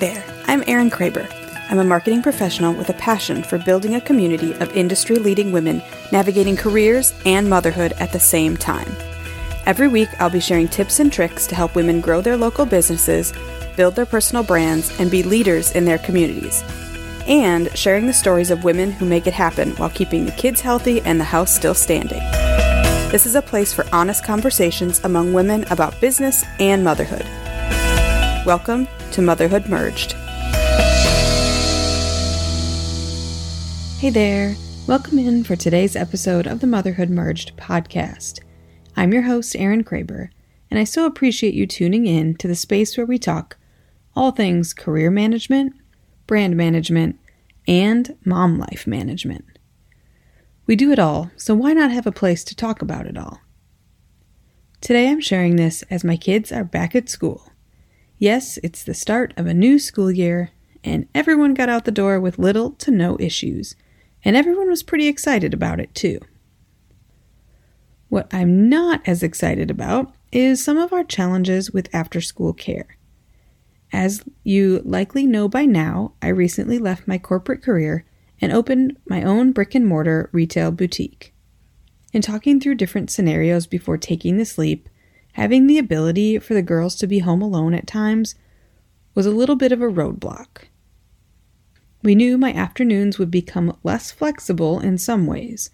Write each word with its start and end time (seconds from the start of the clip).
there, 0.00 0.24
I'm 0.46 0.64
Erin 0.66 0.88
Kraber. 0.88 1.30
I'm 1.68 1.78
a 1.78 1.84
marketing 1.84 2.22
professional 2.22 2.72
with 2.72 2.88
a 2.88 2.94
passion 2.94 3.42
for 3.42 3.58
building 3.58 3.94
a 3.94 4.00
community 4.00 4.54
of 4.54 4.74
industry 4.74 5.16
leading 5.16 5.52
women 5.52 5.82
navigating 6.10 6.56
careers 6.56 7.12
and 7.26 7.48
motherhood 7.48 7.92
at 7.98 8.10
the 8.10 8.18
same 8.18 8.56
time. 8.56 8.90
Every 9.66 9.88
week, 9.88 10.08
I'll 10.18 10.30
be 10.30 10.40
sharing 10.40 10.68
tips 10.68 11.00
and 11.00 11.12
tricks 11.12 11.46
to 11.48 11.54
help 11.54 11.74
women 11.74 12.00
grow 12.00 12.22
their 12.22 12.38
local 12.38 12.64
businesses, 12.64 13.34
build 13.76 13.94
their 13.94 14.06
personal 14.06 14.42
brands, 14.42 14.98
and 14.98 15.10
be 15.10 15.22
leaders 15.22 15.72
in 15.72 15.84
their 15.84 15.98
communities. 15.98 16.64
And 17.26 17.68
sharing 17.76 18.06
the 18.06 18.14
stories 18.14 18.50
of 18.50 18.64
women 18.64 18.90
who 18.90 19.04
make 19.04 19.26
it 19.26 19.34
happen 19.34 19.72
while 19.76 19.90
keeping 19.90 20.24
the 20.24 20.32
kids 20.32 20.62
healthy 20.62 21.02
and 21.02 21.20
the 21.20 21.24
house 21.24 21.54
still 21.54 21.74
standing. 21.74 22.22
This 23.10 23.26
is 23.26 23.34
a 23.34 23.42
place 23.42 23.74
for 23.74 23.84
honest 23.92 24.24
conversations 24.24 25.04
among 25.04 25.34
women 25.34 25.64
about 25.70 26.00
business 26.00 26.42
and 26.58 26.82
motherhood. 26.82 27.26
Welcome 28.46 28.88
to 29.12 29.20
Motherhood 29.20 29.66
Merged. 29.66 30.12
Hey 33.98 34.08
there. 34.08 34.56
Welcome 34.86 35.18
in 35.18 35.44
for 35.44 35.56
today's 35.56 35.94
episode 35.94 36.46
of 36.46 36.60
the 36.60 36.66
Motherhood 36.66 37.10
Merged 37.10 37.54
podcast. 37.58 38.40
I'm 38.96 39.12
your 39.12 39.22
host, 39.22 39.54
Erin 39.54 39.84
Kraber, 39.84 40.30
and 40.70 40.80
I 40.80 40.84
so 40.84 41.04
appreciate 41.04 41.52
you 41.52 41.66
tuning 41.66 42.06
in 42.06 42.34
to 42.36 42.48
the 42.48 42.54
space 42.54 42.96
where 42.96 43.04
we 43.04 43.18
talk 43.18 43.58
all 44.16 44.30
things 44.30 44.72
career 44.72 45.10
management, 45.10 45.74
brand 46.26 46.56
management, 46.56 47.20
and 47.68 48.16
mom 48.24 48.58
life 48.58 48.86
management. 48.86 49.44
We 50.66 50.76
do 50.76 50.90
it 50.92 50.98
all, 50.98 51.30
so 51.36 51.54
why 51.54 51.74
not 51.74 51.90
have 51.90 52.06
a 52.06 52.12
place 52.12 52.42
to 52.44 52.56
talk 52.56 52.80
about 52.80 53.04
it 53.04 53.18
all? 53.18 53.42
Today 54.80 55.10
I'm 55.10 55.20
sharing 55.20 55.56
this 55.56 55.82
as 55.90 56.04
my 56.04 56.16
kids 56.16 56.50
are 56.50 56.64
back 56.64 56.96
at 56.96 57.10
school. 57.10 57.49
Yes, 58.20 58.58
it's 58.62 58.84
the 58.84 58.94
start 58.94 59.34
of 59.36 59.46
a 59.46 59.54
new 59.54 59.80
school 59.80 60.12
year, 60.12 60.50
and 60.84 61.08
everyone 61.14 61.54
got 61.54 61.68
out 61.68 61.86
the 61.86 61.90
door 61.90 62.20
with 62.20 62.38
little 62.38 62.70
to 62.72 62.92
no 62.92 63.16
issues 63.18 63.74
and 64.24 64.36
everyone 64.36 64.68
was 64.68 64.82
pretty 64.82 65.06
excited 65.06 65.54
about 65.54 65.80
it 65.80 65.94
too. 65.94 66.20
What 68.08 68.32
I'm 68.32 68.68
not 68.68 69.00
as 69.06 69.22
excited 69.22 69.70
about 69.70 70.14
is 70.32 70.62
some 70.62 70.76
of 70.76 70.92
our 70.92 71.04
challenges 71.04 71.70
with 71.70 71.88
after 71.94 72.20
school 72.20 72.52
care. 72.52 72.96
As 73.92 74.22
you 74.44 74.82
likely 74.84 75.26
know 75.26 75.48
by 75.48 75.64
now, 75.64 76.12
I 76.20 76.28
recently 76.28 76.78
left 76.78 77.08
my 77.08 77.18
corporate 77.18 77.62
career 77.62 78.04
and 78.40 78.52
opened 78.52 78.96
my 79.08 79.22
own 79.22 79.52
brick 79.52 79.74
and 79.74 79.86
mortar 79.86 80.28
retail 80.32 80.70
boutique. 80.70 81.32
In 82.12 82.22
talking 82.22 82.60
through 82.60 82.74
different 82.76 83.10
scenarios 83.10 83.66
before 83.66 83.98
taking 83.98 84.36
this 84.36 84.52
sleep, 84.52 84.88
having 85.32 85.66
the 85.66 85.78
ability 85.78 86.38
for 86.38 86.54
the 86.54 86.62
girls 86.62 86.94
to 86.96 87.06
be 87.06 87.20
home 87.20 87.42
alone 87.42 87.74
at 87.74 87.86
times 87.86 88.34
was 89.14 89.26
a 89.26 89.30
little 89.30 89.56
bit 89.56 89.72
of 89.72 89.82
a 89.82 89.86
roadblock. 89.86 90.64
We 92.02 92.14
knew 92.14 92.38
my 92.38 92.52
afternoons 92.52 93.18
would 93.18 93.30
become 93.30 93.76
less 93.82 94.10
flexible 94.10 94.80
in 94.80 94.96
some 94.98 95.26
ways, 95.26 95.70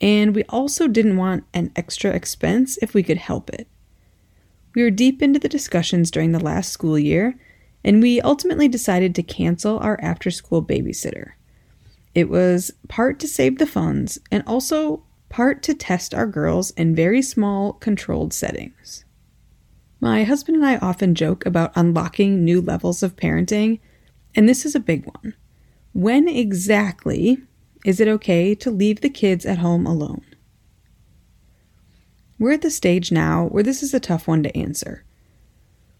and 0.00 0.34
we 0.34 0.44
also 0.44 0.88
didn't 0.88 1.16
want 1.16 1.44
an 1.54 1.72
extra 1.74 2.10
expense 2.10 2.78
if 2.82 2.92
we 2.92 3.02
could 3.02 3.18
help 3.18 3.50
it. 3.50 3.66
We 4.74 4.82
were 4.82 4.90
deep 4.90 5.22
into 5.22 5.38
the 5.38 5.48
discussions 5.48 6.10
during 6.10 6.32
the 6.32 6.38
last 6.38 6.70
school 6.70 6.98
year, 6.98 7.36
and 7.82 8.02
we 8.02 8.20
ultimately 8.20 8.68
decided 8.68 9.14
to 9.14 9.22
cancel 9.22 9.78
our 9.78 9.98
after 10.02 10.30
school 10.30 10.62
babysitter. 10.62 11.32
It 12.14 12.28
was 12.28 12.72
part 12.88 13.18
to 13.20 13.28
save 13.28 13.58
the 13.58 13.66
funds 13.66 14.18
and 14.30 14.42
also 14.46 15.02
part 15.30 15.62
to 15.62 15.72
test 15.72 16.12
our 16.12 16.26
girls 16.26 16.72
in 16.72 16.94
very 16.94 17.22
small, 17.22 17.72
controlled 17.72 18.34
settings. 18.34 19.06
My 20.00 20.24
husband 20.24 20.56
and 20.56 20.66
I 20.66 20.76
often 20.76 21.14
joke 21.14 21.46
about 21.46 21.72
unlocking 21.74 22.44
new 22.44 22.60
levels 22.60 23.02
of 23.02 23.16
parenting, 23.16 23.80
and 24.34 24.48
this 24.48 24.66
is 24.66 24.74
a 24.74 24.80
big 24.80 25.06
one. 25.06 25.34
When 25.92 26.28
exactly 26.28 27.38
is 27.84 28.00
it 28.00 28.08
okay 28.08 28.54
to 28.56 28.70
leave 28.70 29.00
the 29.00 29.08
kids 29.08 29.46
at 29.46 29.58
home 29.58 29.86
alone? 29.86 30.24
We're 32.38 32.52
at 32.52 32.62
the 32.62 32.70
stage 32.70 33.12
now 33.12 33.46
where 33.46 33.62
this 33.62 33.82
is 33.82 33.94
a 33.94 34.00
tough 34.00 34.26
one 34.26 34.42
to 34.42 34.56
answer. 34.56 35.04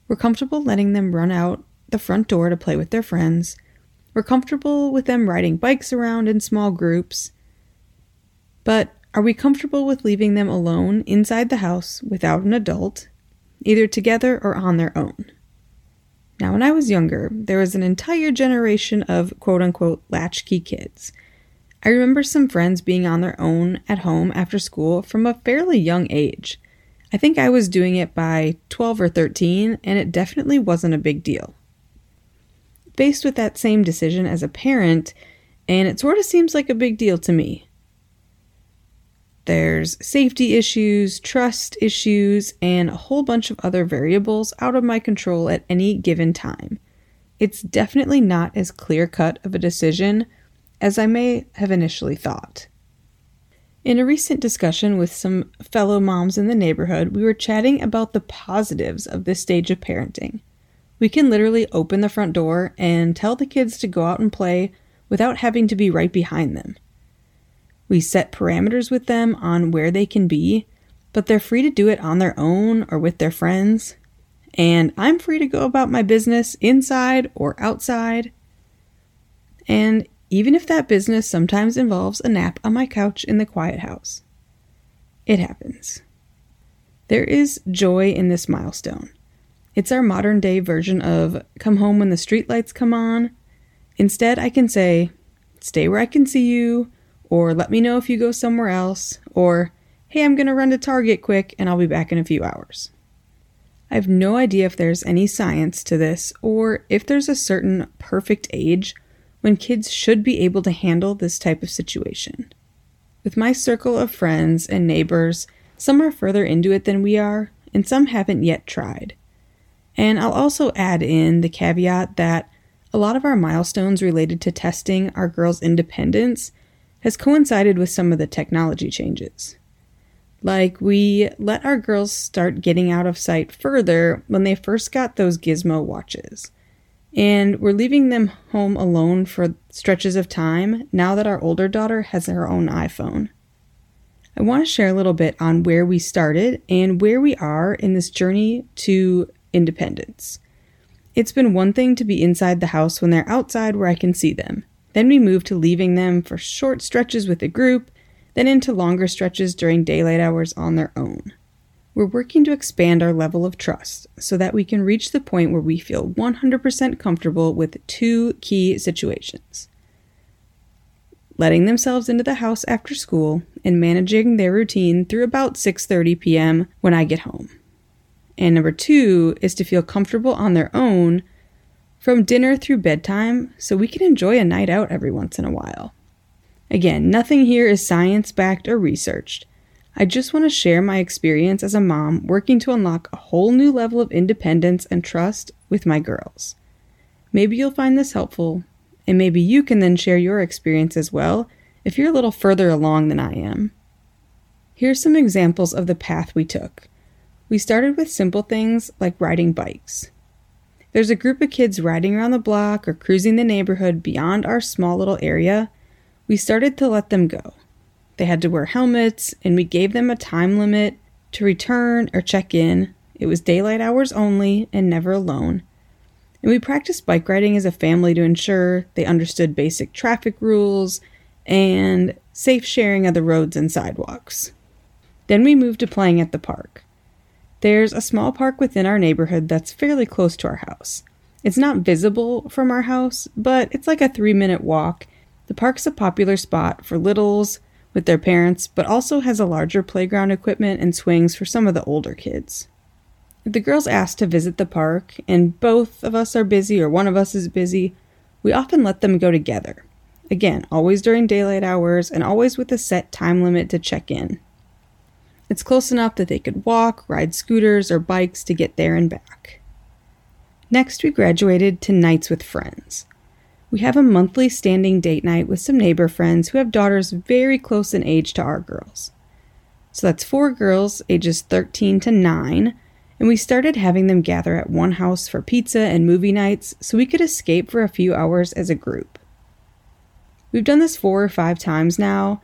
We're 0.09 0.16
comfortable 0.16 0.62
letting 0.62 0.93
them 0.93 1.15
run 1.15 1.31
out 1.31 1.62
the 1.88 1.99
front 1.99 2.28
door 2.28 2.49
to 2.49 2.56
play 2.56 2.76
with 2.76 2.91
their 2.91 3.03
friends. 3.03 3.56
We're 4.15 4.22
comfortable 4.22 4.91
with 4.91 5.05
them 5.05 5.28
riding 5.28 5.56
bikes 5.56 5.93
around 5.93 6.28
in 6.28 6.41
small 6.41 6.71
groups. 6.71 7.32
But 8.65 8.93
are 9.12 9.22
we 9.22 9.34
comfortable 9.34 9.87
with 9.87 10.04
leaving 10.04 10.34
them 10.34 10.48
alone 10.48 11.03
inside 11.06 11.48
the 11.48 11.56
house 11.56 12.03
without 12.03 12.43
an 12.43 12.53
adult, 12.53 13.09
either 13.65 13.87
together 13.87 14.38
or 14.43 14.54
on 14.54 14.76
their 14.76 14.97
own? 14.97 15.32
Now, 16.41 16.53
when 16.53 16.62
I 16.62 16.71
was 16.71 16.91
younger, 16.91 17.28
there 17.32 17.59
was 17.59 17.75
an 17.75 17.82
entire 17.82 18.31
generation 18.31 19.03
of 19.03 19.34
quote 19.41 19.62
unquote 19.62 20.03
latchkey 20.10 20.60
kids. 20.60 21.12
I 21.82 21.88
remember 21.88 22.22
some 22.22 22.49
friends 22.49 22.81
being 22.81 23.06
on 23.06 23.20
their 23.20 23.38
own 23.41 23.81
at 23.88 24.00
home 24.00 24.32
after 24.34 24.59
school 24.59 25.03
from 25.03 25.26
a 25.26 25.34
fairly 25.44 25.78
young 25.78 26.06
age. 26.10 26.60
I 27.12 27.16
think 27.16 27.37
I 27.37 27.49
was 27.49 27.69
doing 27.69 27.97
it 27.97 28.15
by 28.15 28.56
12 28.69 29.00
or 29.00 29.09
13, 29.09 29.78
and 29.82 29.99
it 29.99 30.12
definitely 30.12 30.59
wasn't 30.59 30.94
a 30.94 30.99
big 30.99 31.22
deal. 31.22 31.54
Faced 32.97 33.25
with 33.25 33.34
that 33.34 33.59
same 33.59 33.82
decision 33.82 34.26
as 34.26 34.43
a 34.43 34.49
parent, 34.49 35.15
and 35.66 35.88
it 35.88 35.99
sort 35.99 36.19
of 36.19 36.25
seems 36.25 36.54
like 36.54 36.70
a 36.70 36.75
big 36.75 36.97
deal 36.97 37.19
to 37.19 37.32
me. 37.32 37.66
There's 39.47 39.97
safety 40.05 40.55
issues, 40.55 41.19
trust 41.19 41.77
issues, 41.81 42.55
and 42.61 42.91
a 42.91 42.97
whole 42.97 43.23
bunch 43.23 43.51
of 43.51 43.59
other 43.62 43.84
variables 43.84 44.53
out 44.61 44.77
of 44.77 44.84
my 44.84 44.99
control 44.99 45.49
at 45.49 45.65
any 45.69 45.95
given 45.95 46.33
time. 46.33 46.78
It's 47.39 47.62
definitely 47.62 48.21
not 48.21 48.56
as 48.56 48.71
clear 48.71 49.06
cut 49.06 49.39
of 49.45 49.55
a 49.55 49.59
decision 49.59 50.27
as 50.81 50.99
I 50.99 51.06
may 51.06 51.47
have 51.55 51.71
initially 51.71 52.17
thought. 52.17 52.69
In 53.83 53.99
a 53.99 54.05
recent 54.05 54.41
discussion 54.41 54.99
with 54.99 55.11
some 55.11 55.50
fellow 55.62 56.00
moms 56.00 56.37
in 56.37 56.49
the 56.49 56.55
neighborhood, 56.55 57.17
we 57.17 57.23
were 57.23 57.33
chatting 57.33 57.83
about 57.83 58.12
the 58.12 58.21
positives 58.21 59.06
of 59.06 59.25
this 59.25 59.41
stage 59.41 59.71
of 59.71 59.81
parenting. 59.81 60.41
We 60.99 61.09
can 61.09 61.31
literally 61.31 61.67
open 61.73 62.03
the 62.03 62.11
front 62.11 62.34
door 62.34 62.75
and 62.77 63.17
tell 63.17 63.37
the 63.37 63.47
kids 63.47 63.79
to 63.79 63.89
go 63.89 64.05
out 64.05 64.21
and 64.21 64.31
play 64.31 64.73
without 65.09 65.39
having 65.39 65.67
to 65.69 65.77
be 65.77 65.91
right 65.91 66.12
behind 66.12 66.55
them. 66.55 66.77
We 67.91 68.01
set 68.01 68.31
parameters 68.31 68.89
with 68.89 69.06
them 69.06 69.34
on 69.34 69.73
where 69.73 69.91
they 69.91 70.06
can 70.06 70.28
be, 70.28 70.67
but 71.12 71.27
they're 71.27 71.41
free 71.41 71.61
to 71.62 71.71
do 71.71 71.89
it 71.89 71.99
on 72.01 72.21
their 72.21 72.39
own 72.39 72.87
or 72.89 73.01
with 73.01 73.19
their 73.19 73.33
friends. 73.33 73.97
And 74.55 74.93
I'm 74.97 75.19
free 75.19 75.41
to 75.41 75.47
go 75.47 75.65
about 75.65 75.91
my 75.91 76.03
business 76.03 76.55
inside 76.61 77.33
or 77.34 77.61
outside. 77.61 78.31
And 79.67 80.06
even 80.31 80.55
if 80.55 80.69
that 80.69 80.87
business 80.87 81.29
sometimes 81.29 81.77
involves 81.77 82.21
a 82.21 82.29
nap 82.29 82.61
on 82.62 82.75
my 82.75 82.87
couch 82.87 83.25
in 83.25 83.39
the 83.39 83.47
quiet 83.47 83.81
house, 83.81 84.23
it 85.27 85.41
happens. 85.41 86.00
There 87.09 87.25
is 87.25 87.61
joy 87.73 88.11
in 88.11 88.29
this 88.29 88.49
milestone. 88.49 89.11
It's 89.75 89.91
our 89.91 90.03
modern 90.03 90.39
day 90.39 90.61
version 90.61 91.03
of 91.03 91.43
come 91.59 91.79
home 91.79 91.99
when 91.99 92.11
the 92.11 92.17
streetlights 92.17 92.73
come 92.73 92.95
on. 92.95 93.33
Instead, 93.97 94.39
I 94.39 94.49
can 94.49 94.69
say, 94.69 95.11
stay 95.61 95.89
where 95.89 95.99
I 95.99 96.06
can 96.06 96.25
see 96.25 96.47
you, 96.47 96.91
or 97.31 97.55
let 97.55 97.71
me 97.71 97.81
know 97.81 97.97
if 97.97 98.11
you 98.11 98.19
go 98.19 98.33
somewhere 98.33 98.69
else, 98.69 99.19
or 99.33 99.73
hey, 100.09 100.25
I'm 100.25 100.35
going 100.35 100.49
to 100.49 100.55
run 100.55 100.71
to 100.71 100.79
Target 100.79 101.23
quick 101.23 101.55
and 101.59 101.69
I'll 101.69 101.79
be 101.79 101.87
back 101.87 102.11
in 102.11 102.19
a 102.19 102.25
few 102.25 102.43
hours. 102.43 102.91
I 103.91 103.95
have 103.95 104.09
no 104.09 104.37
idea 104.37 104.67
if 104.67 104.77
there's 104.77 105.05
any 105.05 105.27
science 105.27 105.83
to 105.85 105.97
this 105.97 106.33
or 106.43 106.85
if 106.89 107.07
there's 107.07 107.29
a 107.29 107.35
certain 107.35 107.87
perfect 107.99 108.49
age 108.53 108.95
when 109.41 109.57
kids 109.57 109.91
should 109.91 110.23
be 110.23 110.41
able 110.41 110.63
to 110.63 110.71
handle 110.71 111.15
this 111.15 111.39
type 111.39 111.63
of 111.63 111.71
situation. 111.71 112.53
With 113.25 113.37
my 113.37 113.53
circle 113.53 113.99
of 113.99 114.11
friends 114.11 114.67
and 114.67 114.87
neighbors, 114.87 115.47
some 115.77 116.03
are 116.03 116.12
further 116.12 116.45
into 116.45 116.73
it 116.73 116.85
than 116.85 117.03
we 117.03 117.17
are, 117.17 117.51
and 117.73 117.87
some 117.87 118.07
haven't 118.07 118.43
yet 118.43 118.67
tried. 118.67 119.15
And 119.97 120.19
I'll 120.19 120.33
also 120.33 120.73
add 120.75 121.03
in 121.03 121.41
the 121.41 121.49
caveat 121.49 122.17
that 122.17 122.50
a 122.93 122.99
lot 122.99 123.17
of 123.17 123.25
our 123.25 123.37
milestones 123.37 124.03
related 124.03 124.41
to 124.43 124.53
testing 124.53 125.11
our 125.11 125.29
girls' 125.29 125.62
independence 125.62 126.53
has 127.00 127.17
coincided 127.17 127.79
with 127.79 127.91
some 127.91 128.12
of 128.12 128.19
the 128.19 128.26
technology 128.26 128.91
changes. 128.91 129.56
Like, 130.43 130.81
we 130.81 131.29
let 131.38 131.64
our 131.64 131.76
girls 131.76 132.12
start 132.12 132.62
getting 132.62 132.91
out 132.91 133.06
of 133.06 133.19
sight 133.19 133.52
further 133.52 134.23
when 134.26 134.44
they 134.44 134.55
first 134.55 134.91
got 134.93 135.17
those 135.17 135.38
gizmo 135.38 135.85
watches. 135.85 136.50
And 137.14 137.61
we're 137.61 137.73
leaving 137.73 138.08
them 138.08 138.29
home 138.52 138.76
alone 138.76 139.26
for 139.26 139.55
stretches 139.70 140.17
of 140.17 140.29
time 140.29 140.88
now 140.93 141.14
that 141.14 141.26
our 141.26 141.41
older 141.43 141.69
daughter 141.69 142.02
has 142.02 142.26
her 142.26 142.49
own 142.49 142.69
iPhone. 142.69 143.29
I 144.37 144.43
want 144.43 144.64
to 144.64 144.70
share 144.70 144.88
a 144.88 144.94
little 144.94 145.12
bit 145.12 145.37
on 145.41 145.64
where 145.64 145.85
we 145.85 145.99
started 145.99 146.62
and 146.69 147.00
where 147.00 147.20
we 147.20 147.35
are 147.37 147.75
in 147.75 147.94
this 147.94 148.11
journey 148.11 148.64
to 148.76 149.31
independence. 149.52 150.38
It's 151.14 151.32
been 151.32 151.52
one 151.52 151.73
thing 151.73 151.97
to 151.97 152.05
be 152.05 152.23
inside 152.23 152.61
the 152.61 152.69
house 152.69 153.02
when 153.02 153.11
they're 153.11 153.29
outside 153.29 153.76
where 153.76 153.88
I 153.88 153.97
can 153.97 154.14
see 154.14 154.32
them. 154.32 154.64
Then 154.92 155.08
we 155.08 155.19
moved 155.19 155.46
to 155.48 155.54
leaving 155.54 155.94
them 155.94 156.22
for 156.22 156.37
short 156.37 156.82
stretches 156.82 157.28
with 157.28 157.42
a 157.42 157.48
group, 157.48 157.90
then 158.34 158.48
into 158.48 158.72
longer 158.72 159.06
stretches 159.06 159.54
during 159.54 159.84
daylight 159.84 160.20
hours 160.20 160.52
on 160.54 160.76
their 160.76 160.92
own. 160.96 161.32
We're 161.94 162.06
working 162.06 162.44
to 162.44 162.52
expand 162.52 163.02
our 163.02 163.12
level 163.12 163.44
of 163.44 163.58
trust 163.58 164.06
so 164.19 164.37
that 164.37 164.54
we 164.54 164.64
can 164.64 164.82
reach 164.82 165.10
the 165.10 165.20
point 165.20 165.52
where 165.52 165.60
we 165.60 165.78
feel 165.78 166.08
100% 166.10 166.98
comfortable 166.98 167.54
with 167.54 167.84
two 167.87 168.34
key 168.40 168.78
situations 168.78 169.69
letting 171.40 171.64
themselves 171.64 172.10
into 172.10 172.22
the 172.22 172.34
house 172.34 172.66
after 172.69 172.94
school 172.94 173.42
and 173.64 173.81
managing 173.81 174.37
their 174.37 174.52
routine 174.52 175.06
through 175.06 175.25
about 175.25 175.54
6:30 175.54 176.20
p.m. 176.20 176.69
when 176.82 176.92
I 176.92 177.04
get 177.04 177.20
home. 177.20 177.48
And 178.37 178.54
number 178.54 178.70
2 178.70 179.37
is 179.40 179.54
to 179.54 179.64
feel 179.64 179.82
comfortable 179.82 180.34
on 180.34 180.52
their 180.52 180.70
own 180.76 181.22
from 182.00 182.25
dinner 182.25 182.56
through 182.56 182.79
bedtime 182.79 183.52
so 183.58 183.76
we 183.76 183.87
can 183.87 184.02
enjoy 184.02 184.38
a 184.38 184.44
night 184.44 184.70
out 184.70 184.91
every 184.91 185.11
once 185.11 185.38
in 185.38 185.44
a 185.44 185.50
while. 185.50 185.93
Again, 186.70 187.11
nothing 187.11 187.44
here 187.44 187.69
is 187.69 187.87
science 187.87 188.32
backed 188.32 188.67
or 188.69 188.79
researched. 188.79 189.44
I 189.94 190.06
just 190.06 190.32
want 190.32 190.47
to 190.47 190.50
share 190.50 190.81
my 190.81 190.99
experience 190.99 191.62
as 191.62 191.75
a 191.75 191.81
mom 191.81 192.26
working 192.26 192.58
to 192.61 192.73
unlock 192.73 193.08
a 193.12 193.17
whole 193.17 193.52
new 193.52 193.70
level 193.70 194.00
of 194.00 194.11
independence 194.12 194.87
and 194.87 195.05
trust 195.05 195.50
with 195.69 195.85
my 195.85 196.00
girls. 196.00 196.55
Maybe 197.32 197.56
you'll 197.56 197.70
find 197.70 197.99
this 197.99 198.12
helpful, 198.12 198.64
and 199.06 199.19
maybe 199.19 199.41
you 199.41 199.62
can 199.62 199.81
then 199.81 199.97
share 199.97 200.17
your 200.17 200.41
experience 200.41 200.97
as 200.97 201.12
well 201.12 201.49
if 201.85 201.99
you're 201.99 202.11
a 202.11 202.14
little 202.14 202.32
further 202.32 202.70
along 202.70 203.08
than 203.08 203.20
I 203.20 203.32
am. 203.35 203.73
Here's 204.75 205.02
some 205.02 205.17
examples 205.17 205.75
of 205.75 205.87
the 205.87 205.94
path 205.94 206.35
we 206.35 206.47
took. 206.47 206.88
We 207.50 207.58
started 207.58 207.97
with 207.99 208.11
simple 208.11 208.43
things 208.43 208.91
like 209.00 209.20
riding 209.20 209.52
bikes. 209.52 210.11
There's 210.92 211.10
a 211.10 211.16
group 211.16 211.40
of 211.40 211.50
kids 211.50 211.81
riding 211.81 212.16
around 212.16 212.32
the 212.32 212.38
block 212.38 212.88
or 212.88 212.94
cruising 212.94 213.37
the 213.37 213.44
neighborhood 213.44 214.02
beyond 214.02 214.44
our 214.44 214.60
small 214.60 214.96
little 214.96 215.19
area. 215.22 215.70
We 216.26 216.37
started 216.37 216.76
to 216.78 216.88
let 216.88 217.10
them 217.10 217.28
go. 217.28 217.54
They 218.16 218.25
had 218.25 218.42
to 218.42 218.48
wear 218.48 218.66
helmets, 218.66 219.34
and 219.42 219.54
we 219.54 219.64
gave 219.64 219.92
them 219.92 220.10
a 220.10 220.16
time 220.16 220.58
limit 220.58 220.98
to 221.32 221.44
return 221.44 222.10
or 222.12 222.20
check 222.20 222.54
in. 222.54 222.94
It 223.14 223.26
was 223.26 223.40
daylight 223.40 223.81
hours 223.81 224.12
only 224.12 224.69
and 224.72 224.90
never 224.90 225.12
alone. 225.12 225.62
And 226.42 226.50
we 226.50 226.58
practiced 226.58 227.06
bike 227.06 227.28
riding 227.28 227.56
as 227.56 227.64
a 227.64 227.72
family 227.72 228.14
to 228.14 228.22
ensure 228.22 228.87
they 228.94 229.04
understood 229.04 229.54
basic 229.54 229.92
traffic 229.92 230.37
rules 230.40 231.00
and 231.46 232.16
safe 232.32 232.64
sharing 232.64 233.06
of 233.06 233.14
the 233.14 233.22
roads 233.22 233.56
and 233.56 233.70
sidewalks. 233.70 234.52
Then 235.28 235.44
we 235.44 235.54
moved 235.54 235.81
to 235.81 235.87
playing 235.87 236.20
at 236.20 236.32
the 236.32 236.38
park. 236.38 236.84
There's 237.61 237.93
a 237.93 238.01
small 238.01 238.33
park 238.33 238.59
within 238.61 238.87
our 238.87 238.99
neighborhood 238.99 239.49
that's 239.49 239.73
fairly 239.73 240.07
close 240.07 240.37
to 240.39 240.49
our 240.49 240.65
house. 240.67 241.03
It's 241.45 241.59
not 241.59 241.79
visible 241.79 242.49
from 242.49 242.71
our 242.71 242.83
house, 242.83 243.29
but 243.37 243.69
it's 243.73 243.87
like 243.87 244.01
a 244.01 244.09
three 244.09 244.35
minute 244.35 244.62
walk. 244.62 245.07
The 245.47 245.55
park's 245.55 245.87
a 245.87 245.91
popular 245.91 246.37
spot 246.37 246.85
for 246.85 246.97
littles 246.97 247.61
with 247.93 248.07
their 248.07 248.19
parents, 248.19 248.67
but 248.67 248.87
also 248.87 249.21
has 249.21 249.41
a 249.41 249.47
larger 249.47 249.83
playground 249.83 250.31
equipment 250.31 250.81
and 250.81 250.95
swings 250.95 251.35
for 251.35 251.45
some 251.45 251.67
of 251.67 251.75
the 251.75 251.85
older 251.85 252.15
kids. 252.15 252.69
The 253.45 253.61
girls 253.61 253.87
ask 253.87 254.19
to 254.19 254.27
visit 254.27 254.59
the 254.59 254.67
park 254.67 255.17
and 255.27 255.59
both 255.61 256.05
of 256.05 256.15
us 256.15 256.37
are 256.37 256.45
busy 256.45 256.81
or 256.81 256.89
one 256.89 257.07
of 257.07 257.17
us 257.17 257.35
is 257.35 257.49
busy, 257.49 257.95
we 258.43 258.53
often 258.53 258.83
let 258.83 259.01
them 259.01 259.19
go 259.19 259.31
together. 259.31 259.85
Again, 260.31 260.67
always 260.71 261.03
during 261.03 261.27
daylight 261.27 261.65
hours 261.65 262.11
and 262.11 262.23
always 262.23 262.57
with 262.57 262.71
a 262.71 262.79
set 262.79 263.11
time 263.11 263.43
limit 263.43 263.69
to 263.71 263.79
check 263.79 264.11
in. 264.11 264.39
It's 265.50 265.64
close 265.64 265.91
enough 265.91 266.14
that 266.14 266.29
they 266.29 266.38
could 266.38 266.64
walk, 266.64 267.05
ride 267.08 267.35
scooters, 267.35 267.91
or 267.91 267.99
bikes 267.99 268.44
to 268.44 268.55
get 268.55 268.76
there 268.76 268.94
and 268.94 269.11
back. 269.11 269.61
Next, 270.70 271.02
we 271.02 271.11
graduated 271.11 271.81
to 271.82 271.93
nights 271.93 272.31
with 272.31 272.44
friends. 272.44 273.05
We 273.73 273.81
have 273.81 273.97
a 273.97 274.02
monthly 274.02 274.49
standing 274.49 275.00
date 275.00 275.25
night 275.25 275.49
with 275.49 275.61
some 275.61 275.76
neighbor 275.76 276.06
friends 276.06 276.49
who 276.49 276.58
have 276.58 276.70
daughters 276.70 277.11
very 277.11 277.58
close 277.58 277.93
in 277.93 278.05
age 278.05 278.32
to 278.35 278.43
our 278.43 278.61
girls. 278.61 279.11
So 279.91 280.06
that's 280.06 280.23
four 280.23 280.52
girls, 280.52 281.02
ages 281.08 281.43
13 281.43 281.99
to 282.00 282.12
9, 282.12 282.75
and 283.19 283.29
we 283.29 283.37
started 283.37 283.75
having 283.75 284.06
them 284.06 284.23
gather 284.23 284.55
at 284.55 284.70
one 284.70 284.93
house 284.93 285.26
for 285.26 285.43
pizza 285.43 285.81
and 285.81 286.06
movie 286.06 286.32
nights 286.32 286.76
so 286.81 286.97
we 286.97 287.06
could 287.06 287.20
escape 287.20 287.73
for 287.73 287.82
a 287.82 287.88
few 287.88 288.14
hours 288.14 288.52
as 288.52 288.70
a 288.70 288.76
group. 288.76 289.19
We've 290.52 290.64
done 290.64 290.79
this 290.79 290.97
four 290.97 291.25
or 291.25 291.29
five 291.29 291.58
times 291.58 291.99
now, 291.99 292.41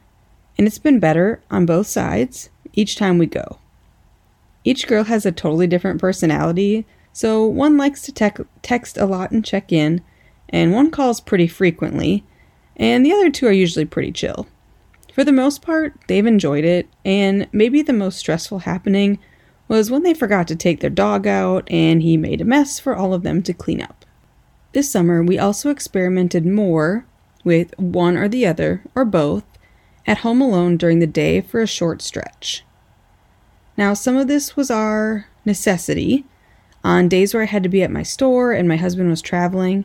and 0.58 0.66
it's 0.66 0.78
been 0.78 0.98
better 0.98 1.40
on 1.52 1.66
both 1.66 1.86
sides 1.86 2.50
each 2.76 2.94
time 2.94 3.18
we 3.18 3.26
go. 3.26 3.58
Each 4.62 4.86
girl 4.86 5.04
has 5.04 5.26
a 5.26 5.32
totally 5.32 5.66
different 5.66 6.00
personality, 6.00 6.86
so 7.12 7.44
one 7.44 7.76
likes 7.76 8.02
to 8.02 8.12
te- 8.12 8.44
text 8.62 8.98
a 8.98 9.06
lot 9.06 9.30
and 9.32 9.44
check 9.44 9.72
in, 9.72 10.02
and 10.48 10.72
one 10.72 10.90
calls 10.90 11.20
pretty 11.20 11.48
frequently, 11.48 12.24
and 12.76 13.04
the 13.04 13.12
other 13.12 13.30
two 13.30 13.46
are 13.46 13.52
usually 13.52 13.84
pretty 13.84 14.12
chill. 14.12 14.46
For 15.14 15.24
the 15.24 15.32
most 15.32 15.62
part, 15.62 15.94
they've 16.08 16.26
enjoyed 16.26 16.64
it, 16.64 16.88
and 17.04 17.48
maybe 17.50 17.80
the 17.80 17.94
most 17.94 18.18
stressful 18.18 18.60
happening 18.60 19.18
was 19.66 19.90
when 19.90 20.02
they 20.02 20.12
forgot 20.12 20.46
to 20.48 20.56
take 20.56 20.80
their 20.80 20.90
dog 20.90 21.26
out 21.26 21.66
and 21.70 22.02
he 22.02 22.16
made 22.16 22.40
a 22.40 22.44
mess 22.44 22.78
for 22.78 22.94
all 22.94 23.14
of 23.14 23.22
them 23.22 23.42
to 23.44 23.54
clean 23.54 23.80
up. 23.80 24.04
This 24.72 24.90
summer, 24.90 25.22
we 25.22 25.38
also 25.38 25.70
experimented 25.70 26.44
more 26.44 27.06
with 27.44 27.72
one 27.78 28.16
or 28.18 28.28
the 28.28 28.46
other, 28.46 28.82
or 28.94 29.06
both, 29.06 29.44
at 30.06 30.18
home 30.18 30.42
alone 30.42 30.76
during 30.76 30.98
the 30.98 31.06
day 31.06 31.40
for 31.40 31.62
a 31.62 31.66
short 31.66 32.02
stretch. 32.02 32.65
Now, 33.76 33.94
some 33.94 34.16
of 34.16 34.28
this 34.28 34.56
was 34.56 34.70
our 34.70 35.26
necessity. 35.44 36.24
On 36.82 37.08
days 37.08 37.34
where 37.34 37.42
I 37.42 37.46
had 37.46 37.62
to 37.62 37.68
be 37.68 37.82
at 37.82 37.90
my 37.90 38.02
store 38.02 38.52
and 38.52 38.68
my 38.68 38.76
husband 38.76 39.10
was 39.10 39.20
traveling, 39.20 39.84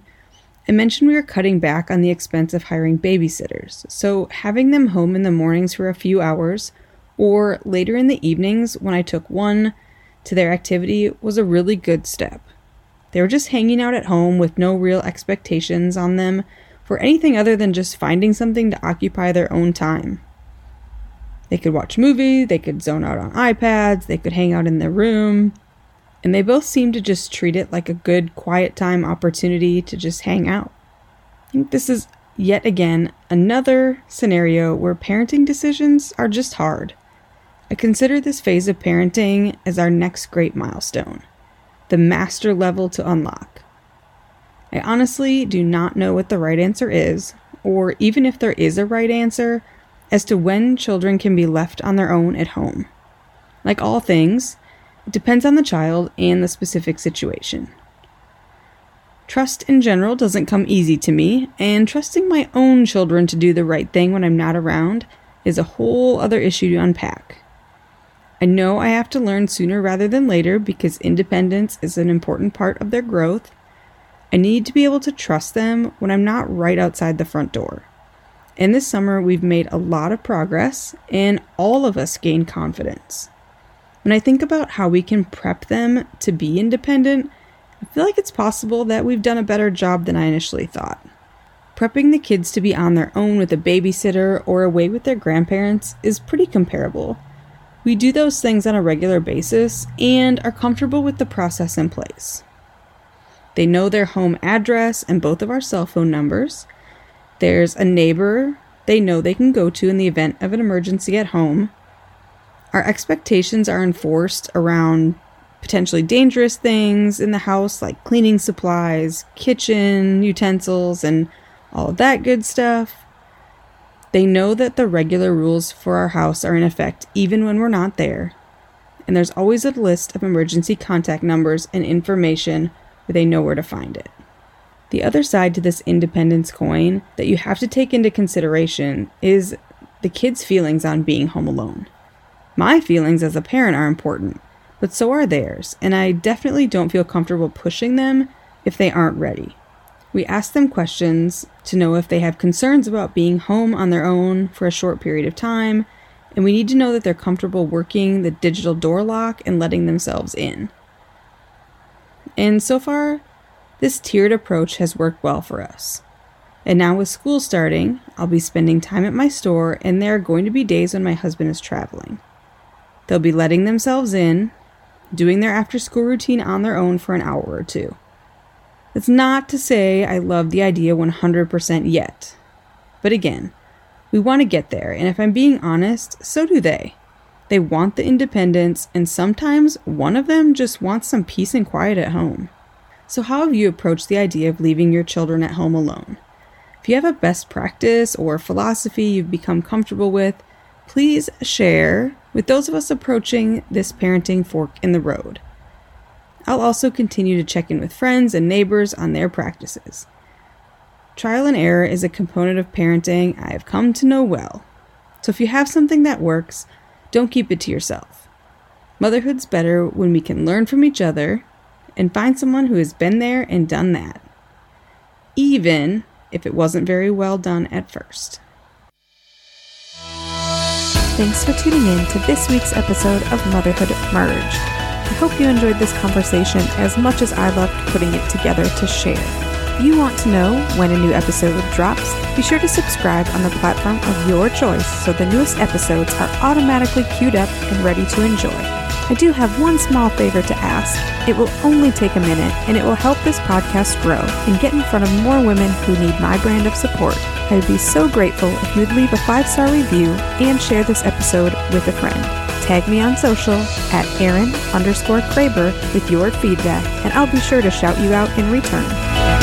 I 0.68 0.72
mentioned 0.72 1.10
we 1.10 1.16
were 1.16 1.24
cutting 1.24 1.60
back 1.60 1.90
on 1.90 2.02
the 2.02 2.12
expense 2.12 2.54
of 2.54 2.64
hiring 2.64 3.00
babysitters, 3.00 3.90
so 3.92 4.28
having 4.32 4.70
them 4.70 4.88
home 4.88 5.16
in 5.16 5.24
the 5.24 5.32
mornings 5.32 5.74
for 5.74 5.90
a 5.90 5.96
few 5.96 6.22
hours 6.22 6.72
or 7.18 7.60
later 7.66 7.96
in 7.96 8.08
the 8.08 8.26
evenings 8.26 8.76
when 8.76 8.94
I 8.94 9.02
took 9.02 9.28
one 9.30 9.74
to 10.24 10.36
their 10.36 10.54
activity 10.54 11.12
was 11.20 11.38
a 11.38 11.44
really 11.44 11.76
good 11.76 12.06
step. 12.06 12.42
They 13.12 13.22
were 13.22 13.28
just 13.28 13.50
hanging 13.50 13.82
out 13.82 13.96
at 13.96 14.06
home 14.06 14.38
with 14.38 14.58
no 14.58 14.76
real 14.76 15.02
expectations 15.02 15.98
on 15.98 16.16
them 16.16 16.44
for 16.84 17.00
anything 17.00 17.36
other 17.36 17.56
than 17.56 17.74
just 17.74 17.98
finding 17.98 18.32
something 18.32 18.70
to 18.72 18.88
occupy 18.88 19.32
their 19.32 19.52
own 19.52 19.74
time. 19.74 20.22
They 21.52 21.58
could 21.58 21.74
watch 21.74 21.98
a 21.98 22.02
movie, 22.02 22.46
they 22.46 22.58
could 22.58 22.82
zone 22.82 23.04
out 23.04 23.18
on 23.18 23.34
iPads, 23.34 24.06
they 24.06 24.18
could 24.18 24.32
hang 24.32 24.54
out 24.54 24.68
in 24.68 24.80
their 24.80 24.90
room, 24.90 25.54
and 26.24 26.34
they 26.34 26.42
both 26.42 26.64
seemed 26.64 26.94
to 26.94 27.02
just 27.02 27.34
treat 27.34 27.58
it 27.58 27.74
like 27.74 27.90
a 27.90 27.94
good 27.94 28.34
quiet 28.36 28.78
time 28.78 29.04
opportunity 29.04 29.82
to 29.82 29.98
just 29.98 30.22
hang 30.22 30.48
out. 30.48 30.72
I 31.50 31.52
think 31.52 31.72
this 31.72 31.90
is 31.90 32.08
yet 32.38 32.66
again 32.66 33.12
another 33.30 34.02
scenario 34.08 34.74
where 34.74 34.96
parenting 34.96 35.46
decisions 35.46 36.14
are 36.18 36.30
just 36.30 36.54
hard. 36.54 36.94
I 37.70 37.76
consider 37.76 38.22
this 38.22 38.40
phase 38.40 38.70
of 38.70 38.80
parenting 38.80 39.58
as 39.66 39.78
our 39.78 39.90
next 39.90 40.28
great 40.28 40.56
milestone, 40.56 41.22
the 41.90 41.98
master 41.98 42.54
level 42.54 42.88
to 42.88 43.10
unlock. 43.10 43.62
I 44.72 44.80
honestly 44.80 45.44
do 45.44 45.66
not 45.66 45.98
know 45.98 46.14
what 46.14 46.30
the 46.30 46.38
right 46.38 46.60
answer 46.60 46.90
is, 46.90 47.34
or 47.62 47.96
even 48.00 48.26
if 48.26 48.40
there 48.40 48.54
is 48.54 48.78
a 48.78 48.86
right 48.86 49.12
answer, 49.12 49.62
as 50.12 50.26
to 50.26 50.38
when 50.38 50.76
children 50.76 51.18
can 51.18 51.36
be 51.36 51.46
left 51.46 51.82
on 51.82 51.96
their 51.96 52.12
own 52.12 52.36
at 52.36 52.50
home. 52.50 52.86
Like 53.64 53.82
all 53.82 54.00
things, 54.00 54.58
it 55.08 55.14
depends 55.14 55.46
on 55.46 55.56
the 55.56 55.64
child 55.64 56.12
and 56.18 56.44
the 56.44 56.48
specific 56.48 57.00
situation. 57.00 57.70
Trust 59.28 59.64
in 59.64 59.80
general 59.80 60.18
doesn't 60.18 60.48
come 60.48 60.66
easy 60.68 60.98
to 60.98 61.12
me, 61.12 61.50
and 61.58 61.88
trusting 61.88 62.28
my 62.28 62.50
own 62.54 62.86
children 62.86 63.28
to 63.28 63.38
do 63.38 63.54
the 63.54 63.64
right 63.64 63.90
thing 63.94 64.12
when 64.12 64.26
I'm 64.26 64.36
not 64.36 64.58
around 64.58 65.06
is 65.46 65.58
a 65.58 65.64
whole 65.64 66.20
other 66.20 66.40
issue 66.40 66.70
to 66.72 66.76
unpack. 66.76 67.38
I 68.42 68.46
know 68.46 68.80
I 68.80 68.90
have 68.90 69.10
to 69.12 69.20
learn 69.20 69.48
sooner 69.48 69.82
rather 69.82 70.08
than 70.08 70.28
later 70.28 70.60
because 70.60 70.98
independence 70.98 71.78
is 71.82 71.98
an 71.98 72.10
important 72.10 72.54
part 72.54 72.82
of 72.82 72.92
their 72.92 73.02
growth. 73.02 73.52
I 74.34 74.38
need 74.38 74.66
to 74.66 74.74
be 74.74 74.84
able 74.84 75.00
to 75.00 75.12
trust 75.12 75.54
them 75.54 75.94
when 76.00 76.12
I'm 76.12 76.24
not 76.24 76.54
right 76.54 76.80
outside 76.80 77.18
the 77.18 77.24
front 77.24 77.54
door. 77.54 77.84
And 78.58 78.76
this 78.76 78.88
summer, 78.88 79.22
we've 79.22 79.44
made 79.44 79.68
a 79.72 79.78
lot 79.78 80.12
of 80.12 80.24
progress, 80.24 80.96
and 81.10 81.42
all 81.58 81.86
of 81.86 81.98
us 81.98 82.18
gain 82.18 82.46
confidence. 82.46 83.30
When 84.04 84.12
I 84.12 84.20
think 84.20 84.42
about 84.42 84.72
how 84.72 84.88
we 84.90 85.02
can 85.02 85.26
prep 85.26 85.66
them 85.66 86.08
to 86.20 86.32
be 86.32 86.60
independent, 86.60 87.30
I 87.82 87.86
feel 87.86 88.04
like 88.04 88.18
it's 88.18 88.32
possible 88.32 88.86
that 88.86 89.06
we've 89.06 89.22
done 89.22 89.38
a 89.38 89.44
better 89.44 89.72
job 89.72 90.06
than 90.06 90.16
I 90.16 90.26
initially 90.26 90.66
thought. 90.66 91.06
Prepping 91.76 92.12
the 92.12 92.20
kids 92.20 92.52
to 92.52 92.62
be 92.62 92.76
on 92.76 92.94
their 92.94 93.12
own 93.16 93.38
with 93.38 93.52
a 93.52 93.58
babysitter 93.58 94.44
or 94.46 94.64
away 94.64 94.90
with 94.90 95.04
their 95.04 95.16
grandparents 95.16 95.96
is 96.04 96.20
pretty 96.20 96.46
comparable. 96.46 97.18
We 97.84 97.96
do 97.96 98.12
those 98.12 98.40
things 98.42 98.68
on 98.68 98.76
a 98.76 98.82
regular 98.82 99.20
basis 99.20 99.88
and 99.98 100.40
are 100.44 100.52
comfortable 100.52 101.02
with 101.02 101.18
the 101.18 101.26
process 101.26 101.78
in 101.80 101.90
place. 101.90 102.44
They 103.56 103.66
know 103.66 103.90
their 103.90 104.06
home 104.06 104.38
address 104.44 105.04
and 105.04 105.22
both 105.22 105.42
of 105.42 105.50
our 105.50 105.62
cell 105.62 105.88
phone 105.88 106.12
numbers. 106.12 106.68
There's 107.42 107.76
a 107.76 107.84
neighbor 107.84 108.60
they 108.86 109.00
know 109.00 109.20
they 109.20 109.34
can 109.34 109.52
go 109.52 109.72
to 109.72 109.90
in 109.90 109.98
the 109.98 110.06
event 110.06 110.38
of 110.42 110.54
an 110.54 110.60
emergency 110.60 111.18
at 111.18 111.28
home. 111.28 111.72
Our 112.72 112.84
expectations 112.84 113.68
are 113.68 113.84
enforced 113.84 114.52
around 114.54 115.16
potentially 115.60 116.04
dangerous 116.04 116.56
things 116.56 117.20
in 117.20 117.32
the 117.32 117.40
house 117.40 117.82
like 117.82 118.04
cleaning 118.04 118.38
supplies, 118.38 119.26
kitchen 119.34 120.22
utensils, 120.22 121.04
and 121.04 121.30
all 121.74 121.90
of 121.90 121.98
that 121.98 122.22
good 122.22 122.46
stuff. 122.46 122.94
They 124.12 124.28
know 124.28 124.54
that 124.54 124.76
the 124.76 124.86
regular 124.86 125.34
rules 125.34 125.72
for 125.72 125.96
our 125.96 126.10
house 126.10 126.46
are 126.46 126.56
in 126.56 126.62
effect 126.62 127.08
even 127.16 127.44
when 127.44 127.58
we're 127.58 127.70
not 127.70 127.98
there. 127.98 128.36
and 129.08 129.18
there's 129.18 129.32
always 129.32 129.66
a 129.66 129.72
list 129.72 130.16
of 130.16 130.22
emergency 130.22 130.76
contact 130.76 131.24
numbers 131.24 131.68
and 131.74 131.84
information 131.84 132.70
where 133.08 133.14
they 133.14 133.26
know 133.26 133.42
where 133.42 133.56
to 133.56 133.64
find 133.64 133.98
it. 133.98 134.10
The 134.92 135.04
other 135.04 135.24
side 135.24 135.56
to 135.56 135.62
this 135.62 135.82
independence 135.86 136.52
coin 136.52 137.02
that 137.16 137.28
you 137.28 137.38
have 137.38 137.60
to 137.60 137.68
take 137.68 137.94
into 137.94 138.12
consideration 138.12 139.10
is 139.22 139.56
the 140.02 140.10
kids' 140.10 140.44
feelings 140.44 140.86
on 140.86 141.04
being 141.04 141.28
home 141.28 141.48
alone. 141.48 141.88
My 142.56 142.80
feelings 142.82 143.24
as 143.24 143.36
a 143.36 143.42
parent 143.42 143.76
are 143.76 143.88
important, 143.88 144.42
but 144.82 144.94
so 144.94 145.12
are 145.12 145.26
theirs, 145.26 145.78
and 145.82 145.96
I 145.96 146.12
definitely 146.12 146.68
don't 146.68 146.92
feel 146.92 147.06
comfortable 147.06 147.50
pushing 147.50 147.96
them 147.96 148.28
if 148.66 148.78
they 148.78 148.92
aren't 148.92 149.18
ready. 149.18 149.56
We 150.12 150.26
ask 150.26 150.52
them 150.52 150.68
questions 150.68 151.46
to 151.64 151.78
know 151.78 151.96
if 151.96 152.10
they 152.10 152.20
have 152.20 152.38
concerns 152.38 152.86
about 152.86 153.16
being 153.16 153.40
home 153.40 153.74
on 153.74 153.92
their 153.92 154.04
own 154.04 154.50
for 154.50 154.68
a 154.68 154.72
short 154.72 155.00
period 155.00 155.26
of 155.26 155.36
time, 155.36 155.86
and 156.36 156.44
we 156.44 156.52
need 156.52 156.68
to 156.68 156.76
know 156.76 156.92
that 156.92 157.04
they're 157.04 157.14
comfortable 157.14 157.66
working 157.66 158.22
the 158.22 158.32
digital 158.32 158.76
door 158.76 159.04
lock 159.04 159.42
and 159.46 159.58
letting 159.58 159.86
themselves 159.86 160.36
in. 160.36 160.70
And 162.36 162.62
so 162.62 162.78
far, 162.78 163.22
this 163.82 164.00
tiered 164.00 164.32
approach 164.32 164.78
has 164.78 164.96
worked 164.96 165.22
well 165.22 165.42
for 165.42 165.62
us. 165.62 166.02
And 166.66 166.78
now, 166.78 166.96
with 166.96 167.10
school 167.10 167.40
starting, 167.40 168.00
I'll 168.18 168.28
be 168.28 168.40
spending 168.40 168.80
time 168.80 169.04
at 169.04 169.14
my 169.14 169.28
store, 169.28 169.80
and 169.82 170.00
there 170.00 170.16
are 170.16 170.20
going 170.20 170.46
to 170.46 170.52
be 170.52 170.64
days 170.64 170.94
when 170.94 171.04
my 171.04 171.14
husband 171.14 171.50
is 171.50 171.60
traveling. 171.60 172.20
They'll 173.08 173.18
be 173.18 173.32
letting 173.32 173.66
themselves 173.66 174.14
in, 174.14 174.52
doing 175.14 175.40
their 175.40 175.54
after 175.54 175.80
school 175.80 176.04
routine 176.04 176.40
on 176.40 176.62
their 176.62 176.78
own 176.78 177.00
for 177.00 177.16
an 177.16 177.24
hour 177.24 177.44
or 177.44 177.64
two. 177.64 177.96
That's 178.94 179.10
not 179.10 179.50
to 179.50 179.58
say 179.58 180.06
I 180.06 180.20
love 180.20 180.52
the 180.52 180.62
idea 180.62 180.96
100% 180.96 181.92
yet. 181.92 182.38
But 183.02 183.12
again, 183.12 183.52
we 184.12 184.20
want 184.20 184.42
to 184.42 184.46
get 184.46 184.70
there, 184.70 184.92
and 184.92 185.08
if 185.08 185.20
I'm 185.20 185.32
being 185.32 185.60
honest, 185.60 186.24
so 186.24 186.46
do 186.46 186.62
they. 186.62 186.94
They 187.50 187.60
want 187.60 187.96
the 187.96 188.06
independence, 188.06 188.88
and 188.94 189.10
sometimes 189.10 189.78
one 189.86 190.16
of 190.16 190.28
them 190.28 190.54
just 190.54 190.82
wants 190.82 191.08
some 191.08 191.26
peace 191.26 191.56
and 191.56 191.66
quiet 191.66 191.98
at 191.98 192.12
home. 192.12 192.50
So, 193.12 193.24
how 193.24 193.44
have 193.44 193.54
you 193.54 193.68
approached 193.68 194.08
the 194.08 194.18
idea 194.18 194.50
of 194.50 194.62
leaving 194.62 194.94
your 194.94 195.04
children 195.04 195.44
at 195.44 195.56
home 195.56 195.76
alone? 195.76 196.16
If 196.80 196.88
you 196.88 196.96
have 196.96 197.04
a 197.04 197.12
best 197.12 197.50
practice 197.50 198.16
or 198.16 198.40
philosophy 198.40 199.04
you've 199.04 199.30
become 199.30 199.62
comfortable 199.62 200.14
with, 200.14 200.42
please 200.88 201.30
share 201.42 202.16
with 202.34 202.48
those 202.48 202.70
of 202.70 202.74
us 202.74 202.90
approaching 202.90 203.66
this 203.70 203.92
parenting 203.92 204.48
fork 204.48 204.78
in 204.82 204.94
the 204.94 205.02
road. 205.02 205.42
I'll 206.48 206.62
also 206.62 206.90
continue 206.90 207.36
to 207.36 207.44
check 207.44 207.70
in 207.70 207.82
with 207.82 207.92
friends 207.92 208.34
and 208.34 208.48
neighbors 208.48 208.94
on 208.94 209.12
their 209.12 209.28
practices. 209.28 210.08
Trial 211.18 211.46
and 211.46 211.58
error 211.58 211.84
is 211.84 212.06
a 212.06 212.08
component 212.08 212.60
of 212.60 212.72
parenting 212.72 213.38
I 213.38 213.52
have 213.52 213.66
come 213.66 213.92
to 213.92 214.06
know 214.06 214.24
well. 214.24 214.64
So 215.22 215.32
if 215.32 215.42
you 215.42 215.48
have 215.48 215.68
something 215.68 216.04
that 216.04 216.22
works, 216.22 216.66
don't 217.12 217.28
keep 217.30 217.52
it 217.52 217.60
to 217.60 217.72
yourself. 217.72 218.30
Motherhood's 219.02 219.46
better 219.46 219.86
when 219.86 220.14
we 220.14 220.22
can 220.22 220.46
learn 220.46 220.66
from 220.66 220.86
each 220.86 221.02
other 221.02 221.44
and 221.98 222.14
find 222.14 222.38
someone 222.38 222.68
who 222.68 222.76
has 222.76 222.94
been 222.94 223.20
there 223.20 223.44
and 223.50 223.68
done 223.68 223.92
that, 223.94 224.22
even 225.36 226.04
if 226.32 226.46
it 226.46 226.54
wasn't 226.54 226.88
very 226.88 227.12
well 227.12 227.38
done 227.38 227.68
at 227.68 227.92
first. 227.92 228.40
Thanks 231.18 231.44
for 231.44 231.54
tuning 231.54 231.86
in 231.86 232.06
to 232.08 232.20
this 232.20 232.50
week's 232.50 232.74
episode 232.74 233.22
of 233.32 233.46
Motherhood 233.48 233.90
Merge. 234.14 234.56
I 235.12 235.14
hope 235.20 235.40
you 235.40 235.48
enjoyed 235.48 235.78
this 235.78 235.96
conversation 236.00 236.62
as 236.78 236.98
much 236.98 237.22
as 237.22 237.34
I 237.34 237.50
loved 237.56 237.74
putting 237.90 238.14
it 238.14 238.30
together 238.30 238.64
to 238.64 238.88
share. 238.88 239.52
If 239.78 239.84
you 239.84 239.98
want 240.00 240.18
to 240.20 240.30
know 240.30 240.64
when 240.78 240.92
a 240.92 240.98
new 240.98 241.12
episode 241.12 241.62
drops, 241.74 242.14
be 242.36 242.42
sure 242.42 242.60
to 242.60 242.68
subscribe 242.68 243.28
on 243.30 243.44
the 243.44 243.50
platform 243.60 243.98
of 243.98 244.30
your 244.30 244.50
choice 244.50 244.88
so 245.04 245.12
the 245.12 245.26
newest 245.26 245.58
episodes 245.58 246.14
are 246.14 246.30
automatically 246.42 247.04
queued 247.18 247.36
up 247.36 247.50
and 247.50 247.84
ready 247.84 248.06
to 248.06 248.22
enjoy. 248.24 248.81
I 249.12 249.14
do 249.14 249.34
have 249.34 249.60
one 249.60 249.78
small 249.78 250.10
favor 250.10 250.42
to 250.42 250.56
ask. 250.60 250.98
It 251.28 251.36
will 251.36 251.50
only 251.66 251.92
take 251.92 252.16
a 252.16 252.22
minute, 252.22 252.54
and 252.70 252.78
it 252.78 252.84
will 252.86 252.96
help 252.96 253.22
this 253.26 253.40
podcast 253.40 254.02
grow 254.02 254.22
and 254.48 254.58
get 254.62 254.72
in 254.72 254.82
front 254.84 255.04
of 255.04 255.12
more 255.22 255.46
women 255.46 255.70
who 255.84 256.00
need 256.00 256.18
my 256.22 256.42
brand 256.42 256.66
of 256.66 256.76
support. 256.76 257.18
I 257.52 257.56
would 257.56 257.68
be 257.68 257.78
so 257.78 258.08
grateful 258.08 258.48
if 258.48 258.74
you 258.74 258.86
would 258.86 258.96
leave 258.96 259.12
a 259.12 259.18
five 259.18 259.50
star 259.50 259.70
review 259.70 260.12
and 260.40 260.62
share 260.62 260.86
this 260.86 261.04
episode 261.04 261.52
with 261.74 261.90
a 261.90 261.92
friend. 261.92 262.24
Tag 262.64 262.88
me 262.88 263.02
on 263.02 263.18
social 263.18 263.60
at 263.92 264.08
Erin 264.22 264.56
underscore 264.74 265.20
Kraber 265.20 265.74
with 265.94 266.10
your 266.10 266.32
feedback, 266.32 266.86
and 267.04 267.12
I'll 267.12 267.30
be 267.30 267.42
sure 267.42 267.62
to 267.62 267.70
shout 267.70 268.00
you 268.00 268.14
out 268.14 268.30
in 268.40 268.50
return. 268.50 269.41